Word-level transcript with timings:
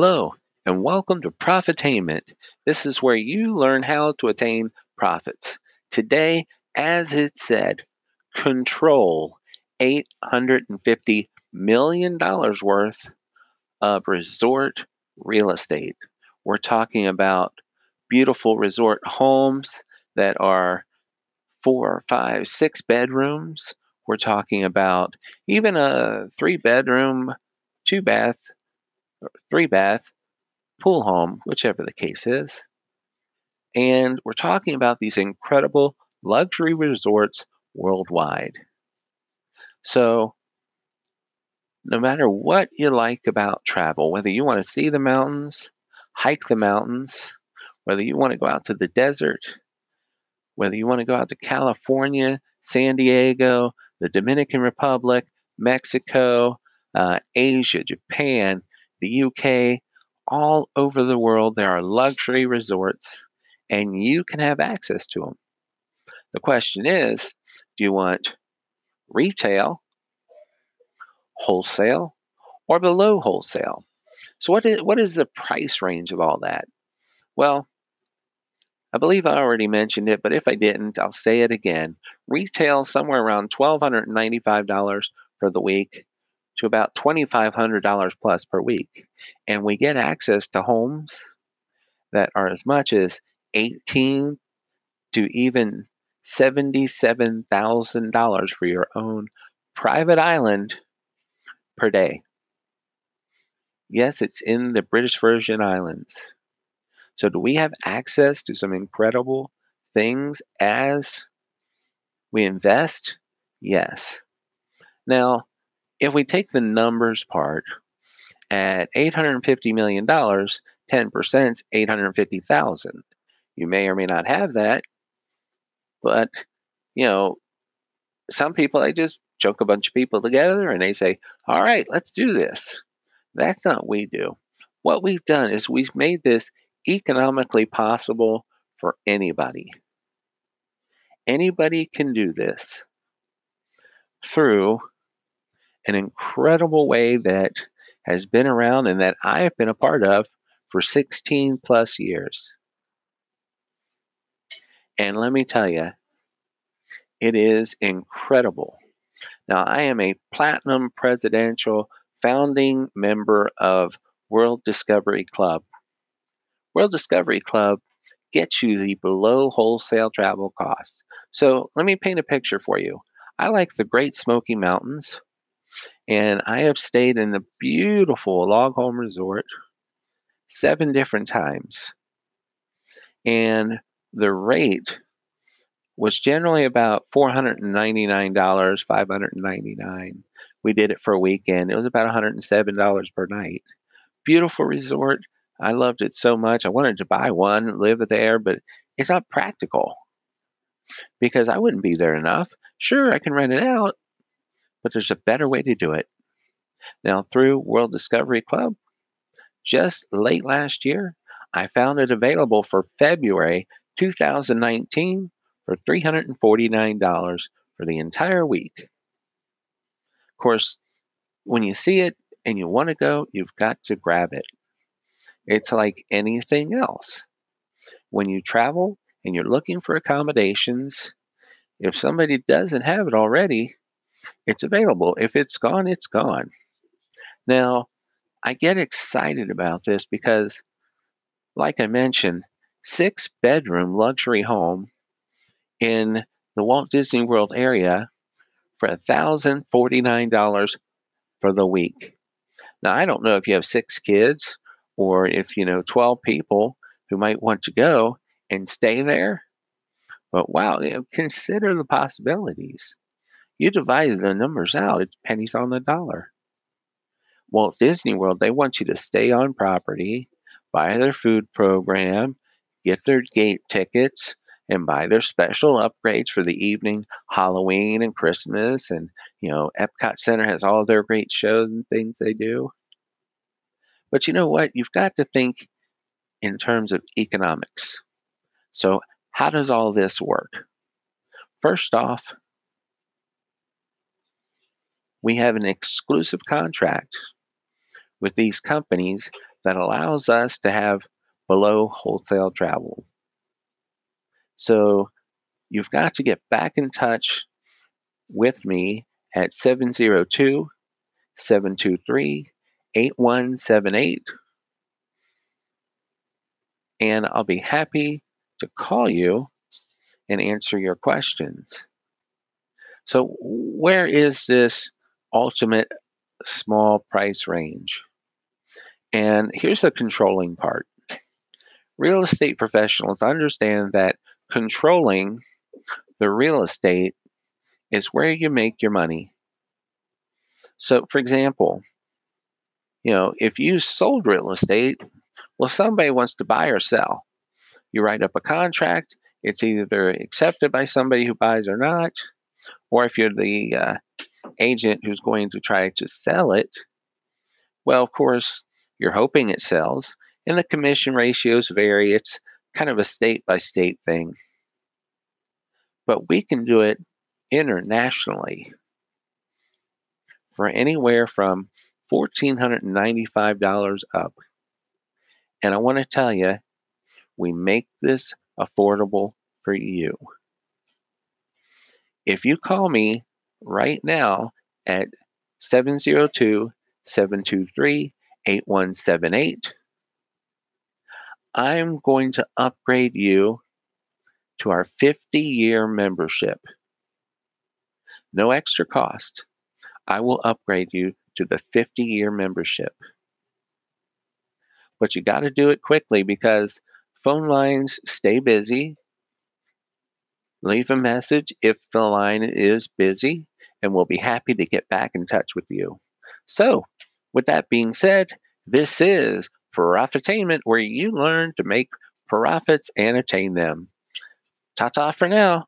Hello, 0.00 0.34
and 0.64 0.84
welcome 0.84 1.22
to 1.22 1.32
Profitainment. 1.32 2.20
This 2.64 2.86
is 2.86 3.02
where 3.02 3.16
you 3.16 3.56
learn 3.56 3.82
how 3.82 4.12
to 4.20 4.28
attain 4.28 4.70
profits. 4.96 5.58
Today, 5.90 6.46
as 6.76 7.12
it 7.12 7.36
said, 7.36 7.82
control 8.32 9.38
$850 9.80 11.28
million 11.52 12.16
worth 12.62 13.10
of 13.80 14.04
resort 14.06 14.84
real 15.16 15.50
estate. 15.50 15.96
We're 16.44 16.58
talking 16.58 17.08
about 17.08 17.52
beautiful 18.08 18.56
resort 18.56 19.00
homes 19.04 19.82
that 20.14 20.36
are 20.38 20.84
four, 21.64 22.04
five, 22.08 22.46
six 22.46 22.82
bedrooms. 22.82 23.74
We're 24.06 24.16
talking 24.16 24.62
about 24.62 25.14
even 25.48 25.76
a 25.76 26.28
three 26.38 26.56
bedroom, 26.56 27.34
two 27.84 28.00
bath, 28.00 28.36
three 29.50 29.66
bath 29.66 30.02
pool 30.82 31.02
home, 31.02 31.40
whichever 31.44 31.84
the 31.84 31.92
case 31.92 32.26
is. 32.26 32.62
And 33.74 34.18
we're 34.24 34.32
talking 34.32 34.74
about 34.74 34.98
these 35.00 35.18
incredible 35.18 35.94
luxury 36.22 36.74
resorts 36.74 37.44
worldwide. 37.74 38.56
So, 39.82 40.34
no 41.84 42.00
matter 42.00 42.28
what 42.28 42.68
you 42.72 42.90
like 42.90 43.22
about 43.26 43.64
travel, 43.64 44.10
whether 44.10 44.28
you 44.28 44.44
want 44.44 44.62
to 44.62 44.68
see 44.68 44.88
the 44.88 44.98
mountains, 44.98 45.70
hike 46.12 46.46
the 46.48 46.56
mountains, 46.56 47.34
whether 47.84 48.02
you 48.02 48.16
want 48.16 48.32
to 48.32 48.38
go 48.38 48.46
out 48.46 48.66
to 48.66 48.74
the 48.74 48.88
desert, 48.88 49.40
whether 50.56 50.74
you 50.74 50.86
want 50.86 51.00
to 51.00 51.06
go 51.06 51.14
out 51.14 51.28
to 51.28 51.36
California, 51.36 52.40
San 52.62 52.96
Diego, 52.96 53.72
the 54.00 54.08
Dominican 54.08 54.60
Republic, 54.60 55.26
Mexico, 55.56 56.58
uh, 56.94 57.20
Asia, 57.34 57.84
Japan, 57.84 58.62
the 59.00 59.24
UK, 59.24 59.80
all 60.26 60.68
over 60.76 61.04
the 61.04 61.18
world, 61.18 61.54
there 61.56 61.70
are 61.70 61.82
luxury 61.82 62.46
resorts 62.46 63.18
and 63.70 64.00
you 64.00 64.24
can 64.24 64.40
have 64.40 64.60
access 64.60 65.06
to 65.08 65.20
them. 65.20 65.34
The 66.32 66.40
question 66.40 66.86
is 66.86 67.34
do 67.76 67.84
you 67.84 67.92
want 67.92 68.34
retail, 69.08 69.82
wholesale, 71.36 72.14
or 72.66 72.80
below 72.80 73.20
wholesale? 73.20 73.84
So, 74.38 74.52
what 74.52 74.66
is, 74.66 74.82
what 74.82 75.00
is 75.00 75.14
the 75.14 75.26
price 75.26 75.80
range 75.80 76.12
of 76.12 76.20
all 76.20 76.40
that? 76.42 76.66
Well, 77.36 77.68
I 78.92 78.98
believe 78.98 79.26
I 79.26 79.36
already 79.36 79.68
mentioned 79.68 80.08
it, 80.08 80.22
but 80.22 80.32
if 80.32 80.44
I 80.46 80.54
didn't, 80.54 80.98
I'll 80.98 81.12
say 81.12 81.42
it 81.42 81.52
again. 81.52 81.96
Retail 82.26 82.84
somewhere 82.84 83.22
around 83.22 83.50
$1,295 83.50 85.02
for 85.38 85.50
the 85.50 85.60
week 85.60 86.04
to 86.58 86.66
about 86.66 86.94
$2,500 86.94 88.12
plus 88.20 88.44
per 88.44 88.60
week. 88.60 89.06
And 89.46 89.62
we 89.62 89.76
get 89.76 89.96
access 89.96 90.48
to 90.48 90.62
homes 90.62 91.24
that 92.12 92.30
are 92.34 92.48
as 92.48 92.66
much 92.66 92.92
as 92.92 93.20
18 93.54 94.38
to 95.12 95.36
even 95.36 95.86
$77,000 96.24 98.50
for 98.50 98.66
your 98.66 98.88
own 98.94 99.28
private 99.74 100.18
island 100.18 100.76
per 101.76 101.90
day. 101.90 102.22
Yes, 103.90 104.22
it's 104.22 104.40
in 104.40 104.72
the 104.72 104.82
British 104.82 105.20
Virgin 105.20 105.60
Islands. 105.60 106.18
So, 107.16 107.28
do 107.28 107.38
we 107.38 107.54
have 107.56 107.72
access 107.84 108.42
to 108.44 108.54
some 108.54 108.72
incredible 108.72 109.50
things 109.94 110.40
as 110.60 111.24
we 112.32 112.44
invest? 112.44 113.16
Yes. 113.60 114.20
Now, 115.06 115.47
if 116.00 116.14
we 116.14 116.24
take 116.24 116.50
the 116.50 116.60
numbers 116.60 117.24
part 117.24 117.64
at 118.50 118.88
$850 118.96 119.74
million, 119.74 120.06
10% 120.06 121.52
is 121.52 121.64
850,000. 121.72 123.02
You 123.56 123.66
may 123.66 123.88
or 123.88 123.94
may 123.94 124.06
not 124.06 124.28
have 124.28 124.54
that, 124.54 124.82
but 126.02 126.28
you 126.94 127.06
know, 127.06 127.36
some 128.30 128.54
people 128.54 128.80
they 128.80 128.92
just 128.92 129.18
choke 129.38 129.60
a 129.60 129.64
bunch 129.64 129.88
of 129.88 129.94
people 129.94 130.22
together 130.22 130.70
and 130.70 130.80
they 130.80 130.92
say, 130.92 131.18
"All 131.46 131.60
right, 131.60 131.86
let's 131.90 132.10
do 132.10 132.32
this." 132.32 132.80
That's 133.34 133.64
not 133.64 133.78
what 133.78 133.88
we 133.88 134.06
do. 134.06 134.36
What 134.82 135.02
we've 135.02 135.24
done 135.24 135.52
is 135.52 135.68
we've 135.68 135.94
made 135.94 136.22
this 136.22 136.50
economically 136.88 137.66
possible 137.66 138.46
for 138.78 138.96
anybody. 139.06 139.70
Anybody 141.26 141.86
can 141.86 142.12
do 142.12 142.32
this 142.32 142.84
through 144.24 144.80
an 145.86 145.94
incredible 145.94 146.88
way 146.88 147.16
that 147.16 147.52
has 148.04 148.26
been 148.26 148.46
around 148.46 148.86
and 148.86 149.00
that 149.00 149.16
I 149.22 149.40
have 149.40 149.56
been 149.56 149.68
a 149.68 149.74
part 149.74 150.02
of 150.02 150.26
for 150.70 150.80
16 150.80 151.58
plus 151.64 151.98
years. 151.98 152.52
And 154.98 155.16
let 155.16 155.32
me 155.32 155.44
tell 155.44 155.70
you, 155.70 155.90
it 157.20 157.34
is 157.34 157.74
incredible. 157.80 158.76
Now, 159.48 159.64
I 159.64 159.82
am 159.82 160.00
a 160.00 160.14
platinum 160.32 160.90
presidential 160.96 161.88
founding 162.22 162.88
member 162.94 163.50
of 163.58 163.94
World 164.28 164.62
Discovery 164.64 165.24
Club. 165.24 165.62
World 166.74 166.92
Discovery 166.92 167.40
Club 167.40 167.80
gets 168.32 168.62
you 168.62 168.78
the 168.78 168.94
below 168.96 169.50
wholesale 169.50 170.10
travel 170.10 170.52
cost. 170.56 171.02
So 171.30 171.70
let 171.74 171.86
me 171.86 171.96
paint 171.96 172.18
a 172.18 172.22
picture 172.22 172.60
for 172.60 172.78
you. 172.78 173.00
I 173.38 173.48
like 173.48 173.74
the 173.74 173.84
Great 173.84 174.14
Smoky 174.14 174.54
Mountains, 174.54 175.20
and 176.08 176.42
I 176.46 176.60
have 176.60 176.78
stayed 176.78 177.18
in 177.18 177.30
the 177.30 177.44
beautiful 177.60 178.48
log 178.48 178.74
home 178.74 178.98
resort 178.98 179.46
seven 180.48 180.92
different 180.92 181.28
times. 181.28 181.92
And 183.26 183.78
the 184.12 184.32
rate 184.32 184.98
was 185.96 186.18
generally 186.18 186.64
about 186.64 187.04
$499, 187.14 188.86
599 188.86 190.24
We 190.62 190.72
did 190.72 190.90
it 190.90 191.00
for 191.00 191.12
a 191.12 191.20
weekend. 191.20 191.70
It 191.70 191.76
was 191.76 191.86
about 191.86 192.08
$107 192.08 193.14
per 193.14 193.26
night. 193.26 193.62
Beautiful 194.24 194.64
resort. 194.64 195.20
I 195.60 195.72
loved 195.72 196.02
it 196.02 196.14
so 196.14 196.36
much. 196.36 196.64
I 196.64 196.70
wanted 196.70 196.98
to 196.98 197.04
buy 197.04 197.32
one, 197.32 197.80
live 197.80 198.00
there, 198.08 198.38
but 198.38 198.60
it's 198.96 199.10
not 199.10 199.28
practical 199.28 199.96
because 201.20 201.48
I 201.48 201.58
wouldn't 201.58 201.82
be 201.82 201.96
there 201.96 202.14
enough. 202.14 202.48
Sure, 202.78 203.12
I 203.12 203.18
can 203.18 203.32
rent 203.32 203.52
it 203.52 203.62
out, 203.62 203.96
but 204.88 204.94
there's 204.94 205.10
a 205.10 205.16
better 205.16 205.46
way 205.46 205.60
to 205.60 205.74
do 205.74 205.92
it. 205.92 206.08
Now, 207.04 207.26
through 207.30 207.58
World 207.58 207.92
Discovery 207.92 208.40
Club, 208.40 208.74
just 209.62 210.06
late 210.10 210.46
last 210.46 210.86
year, 210.86 211.14
I 211.52 211.66
found 211.66 212.00
it 212.00 212.10
available 212.10 212.62
for 212.62 212.86
February 212.98 213.68
2019 213.98 215.30
for 215.66 215.76
$349 215.86 217.40
for 217.76 217.84
the 217.84 217.98
entire 217.98 218.46
week. 218.46 218.72
Of 218.78 220.42
course, 220.42 220.78
when 221.44 221.62
you 221.62 221.74
see 221.74 222.00
it 222.00 222.16
and 222.46 222.56
you 222.56 222.66
want 222.66 222.88
to 222.88 222.94
go, 222.94 223.26
you've 223.30 223.54
got 223.58 223.76
to 223.84 223.96
grab 223.96 224.30
it. 224.32 224.46
It's 225.44 225.70
like 225.70 226.06
anything 226.10 226.72
else. 226.72 227.22
When 228.08 228.30
you 228.30 228.40
travel 228.40 228.96
and 229.22 229.34
you're 229.34 229.44
looking 229.44 229.82
for 229.82 229.96
accommodations, 229.96 231.12
if 231.78 231.94
somebody 231.94 232.38
doesn't 232.38 232.86
have 232.86 233.06
it 233.06 233.12
already, 233.12 233.74
it's 234.46 234.62
available. 234.62 235.16
If 235.20 235.36
it's 235.36 235.58
gone, 235.58 235.86
it's 235.86 236.06
gone. 236.06 236.50
Now, 237.46 237.88
I 238.44 238.54
get 238.54 238.78
excited 238.78 239.50
about 239.50 239.82
this 239.84 240.06
because, 240.06 240.62
like 241.56 241.80
I 241.80 241.86
mentioned, 241.86 242.44
six 242.84 243.28
bedroom 243.42 243.94
luxury 243.94 244.42
home 244.42 244.90
in 245.80 246.24
the 246.56 246.64
Walt 246.64 246.90
Disney 246.90 247.22
World 247.22 247.52
area 247.54 248.10
for 248.78 248.88
$1,049 248.88 250.76
for 251.40 251.52
the 251.52 251.66
week. 251.66 252.16
Now, 252.82 252.94
I 252.94 253.06
don't 253.06 253.22
know 253.22 253.36
if 253.36 253.48
you 253.48 253.54
have 253.54 253.64
six 253.64 253.98
kids 253.98 254.56
or 254.96 255.26
if 255.26 255.56
you 255.56 255.64
know 255.64 255.82
12 255.82 256.18
people 256.22 256.76
who 257.10 257.16
might 257.16 257.42
want 257.42 257.62
to 257.62 257.72
go 257.72 258.18
and 258.50 258.68
stay 258.68 259.02
there, 259.02 259.42
but 260.32 260.52
wow, 260.52 260.80
you 260.80 260.90
know, 260.90 261.04
consider 261.12 261.74
the 261.74 261.84
possibilities. 261.84 262.96
You 263.58 263.70
divide 263.70 264.20
the 264.20 264.34
numbers 264.34 264.74
out, 264.74 265.02
it's 265.02 265.16
pennies 265.24 265.54
on 265.54 265.70
the 265.70 265.80
dollar. 265.80 266.30
Walt 267.50 267.76
Disney 267.80 268.14
World, 268.14 268.38
they 268.40 268.50
want 268.50 268.78
you 268.78 268.86
to 268.86 268.96
stay 268.96 269.32
on 269.32 269.54
property, 269.54 270.28
buy 270.72 270.96
their 270.98 271.12
food 271.12 271.52
program, 271.52 272.36
get 272.84 273.00
their 273.04 273.22
gate 273.34 273.62
tickets, 273.68 274.34
and 274.68 274.86
buy 274.86 275.06
their 275.06 275.22
special 275.22 275.76
upgrades 275.76 276.28
for 276.28 276.42
the 276.42 276.54
evening, 276.54 277.04
Halloween 277.30 278.02
and 278.02 278.14
Christmas. 278.14 278.90
And, 278.90 279.08
you 279.40 279.50
know, 279.50 279.70
Epcot 279.78 280.18
Center 280.18 280.44
has 280.44 280.62
all 280.62 280.84
their 280.84 281.02
great 281.02 281.32
shows 281.32 281.68
and 281.68 281.86
things 281.88 282.18
they 282.18 282.34
do. 282.34 282.70
But 284.10 284.26
you 284.26 284.34
know 284.34 284.48
what? 284.48 284.70
You've 284.74 284.92
got 284.92 285.16
to 285.16 285.24
think 285.24 285.56
in 286.42 286.58
terms 286.58 286.92
of 286.92 287.02
economics. 287.18 287.98
So, 288.70 289.00
how 289.30 289.50
does 289.50 289.70
all 289.70 289.92
this 289.92 290.20
work? 290.20 290.52
First 291.62 291.94
off, 291.94 292.32
we 295.22 295.36
have 295.36 295.56
an 295.56 295.66
exclusive 295.66 296.40
contract 296.48 297.16
with 298.20 298.34
these 298.34 298.60
companies 298.60 299.30
that 299.64 299.76
allows 299.76 300.28
us 300.28 300.58
to 300.58 300.70
have 300.70 301.02
below 301.48 301.88
wholesale 301.88 302.50
travel. 302.50 303.04
So 304.56 305.10
you've 305.70 305.90
got 305.90 306.14
to 306.14 306.22
get 306.22 306.40
back 306.50 306.74
in 306.76 306.90
touch 306.90 307.44
with 308.28 308.64
me 308.64 309.06
at 309.34 309.54
702 309.54 310.68
723 311.36 312.50
8178. 312.94 314.22
And 317.00 317.26
I'll 317.26 317.44
be 317.44 317.58
happy 317.58 318.22
to 318.60 318.68
call 318.76 319.08
you 319.08 319.48
and 320.28 320.40
answer 320.40 320.78
your 320.78 320.96
questions. 320.96 321.84
So, 323.04 323.36
where 323.40 324.06
is 324.06 324.44
this 324.46 324.90
ultimate 325.32 325.92
small 326.44 327.04
price 327.10 327.46
range? 327.46 328.02
And 329.12 329.50
here's 329.54 329.80
the 329.80 329.90
controlling 329.90 330.56
part 330.56 330.86
real 331.96 332.22
estate 332.22 332.58
professionals 332.58 333.22
understand 333.22 333.92
that 333.92 334.16
controlling 334.50 335.40
the 336.20 336.30
real 336.30 336.62
estate 336.62 337.14
is 337.90 338.06
where 338.08 338.30
you 338.30 338.50
make 338.50 338.80
your 338.80 338.90
money. 338.90 339.32
So, 340.76 341.06
for 341.10 341.18
example, 341.18 341.82
you 343.02 343.12
know, 343.12 343.32
if 343.38 343.58
you 343.58 343.80
sold 343.80 344.26
real 344.26 344.52
estate, 344.52 345.00
well, 345.58 345.68
somebody 345.68 346.10
wants 346.10 346.36
to 346.36 346.44
buy 346.44 346.68
or 346.68 346.80
sell. 346.80 347.24
You 347.92 348.02
write 348.02 348.22
up 348.22 348.32
a 348.36 348.40
contract, 348.40 349.16
it's 349.42 349.62
either 349.62 350.10
accepted 350.10 350.70
by 350.70 350.84
somebody 350.84 351.24
who 351.24 351.34
buys 351.34 351.68
or 351.68 351.76
not, 351.76 352.12
or 352.90 353.04
if 353.04 353.18
you're 353.18 353.30
the 353.30 353.74
uh, 353.74 353.94
agent 354.58 355.00
who's 355.04 355.20
going 355.20 355.50
to 355.50 355.60
try 355.60 355.90
to 355.96 356.08
sell 356.08 356.52
it, 356.52 356.70
well, 357.84 358.02
of 358.02 358.12
course, 358.12 358.62
you're 358.98 359.12
hoping 359.12 359.48
it 359.48 359.62
sells, 359.62 360.14
and 360.46 360.58
the 360.58 360.64
commission 360.64 361.14
ratios 361.14 361.70
vary. 361.74 362.12
It's 362.12 362.38
kind 362.74 362.90
of 362.90 362.98
a 362.98 363.04
state 363.04 363.44
by 363.46 363.58
state 363.58 363.98
thing. 364.06 364.34
But 366.06 366.28
we 366.28 366.42
can 366.42 366.64
do 366.64 366.80
it 366.80 366.98
internationally 367.50 368.72
for 370.54 370.68
anywhere 370.68 371.26
from 371.26 371.68
$1,495 372.12 373.98
up. 374.14 374.34
And 375.62 375.74
I 375.74 375.78
want 375.78 375.98
to 375.98 376.04
tell 376.04 376.32
you, 376.32 376.56
we 377.36 377.52
make 377.52 377.86
this 378.02 378.34
affordable 378.58 379.32
for 379.64 379.74
you. 379.74 380.16
If 382.26 382.44
you 382.44 382.56
call 382.56 382.88
me 382.88 383.24
right 383.62 384.00
now 384.02 384.52
at 384.86 385.08
702 385.60 386.70
723 387.06 388.12
8178, 388.46 389.72
I'm 391.54 391.98
going 392.04 392.32
to 392.32 392.46
upgrade 392.56 393.14
you 393.14 393.60
to 394.60 394.70
our 394.70 394.84
50 394.98 395.40
year 395.40 395.86
membership. 395.86 396.60
No 398.32 398.50
extra 398.50 398.84
cost. 398.86 399.44
I 400.06 400.20
will 400.20 400.40
upgrade 400.44 400.88
you 400.92 401.12
to 401.36 401.44
the 401.44 401.58
50 401.72 402.02
year 402.02 402.30
membership. 402.30 402.92
But 405.00 405.14
you 405.14 405.22
got 405.22 405.40
to 405.40 405.50
do 405.50 405.70
it 405.70 405.82
quickly 405.82 406.22
because 406.22 406.80
phone 407.22 407.48
lines 407.48 408.00
stay 408.06 408.40
busy. 408.40 408.94
Leave 410.62 410.90
a 410.90 410.96
message 410.96 411.52
if 411.62 411.76
the 411.92 412.00
line 412.00 412.42
is 412.42 412.88
busy, 412.98 413.46
and 413.82 413.92
we'll 413.92 414.04
be 414.04 414.16
happy 414.16 414.54
to 414.54 414.66
get 414.66 414.88
back 414.88 415.12
in 415.14 415.26
touch 415.26 415.50
with 415.54 415.66
you. 415.68 415.98
So, 416.46 416.84
with 417.32 417.46
that 417.46 417.68
being 417.68 417.94
said, 417.94 418.28
this 418.66 419.00
is 419.00 419.48
Profitainment, 419.76 420.60
where 420.64 420.78
you 420.78 421.12
learn 421.12 421.52
to 421.56 421.64
make 421.64 421.90
profits 422.28 422.90
and 422.96 423.16
attain 423.16 423.54
them. 423.54 423.88
Ta 424.76 424.88
ta 424.88 425.12
for 425.12 425.28
now. 425.28 425.66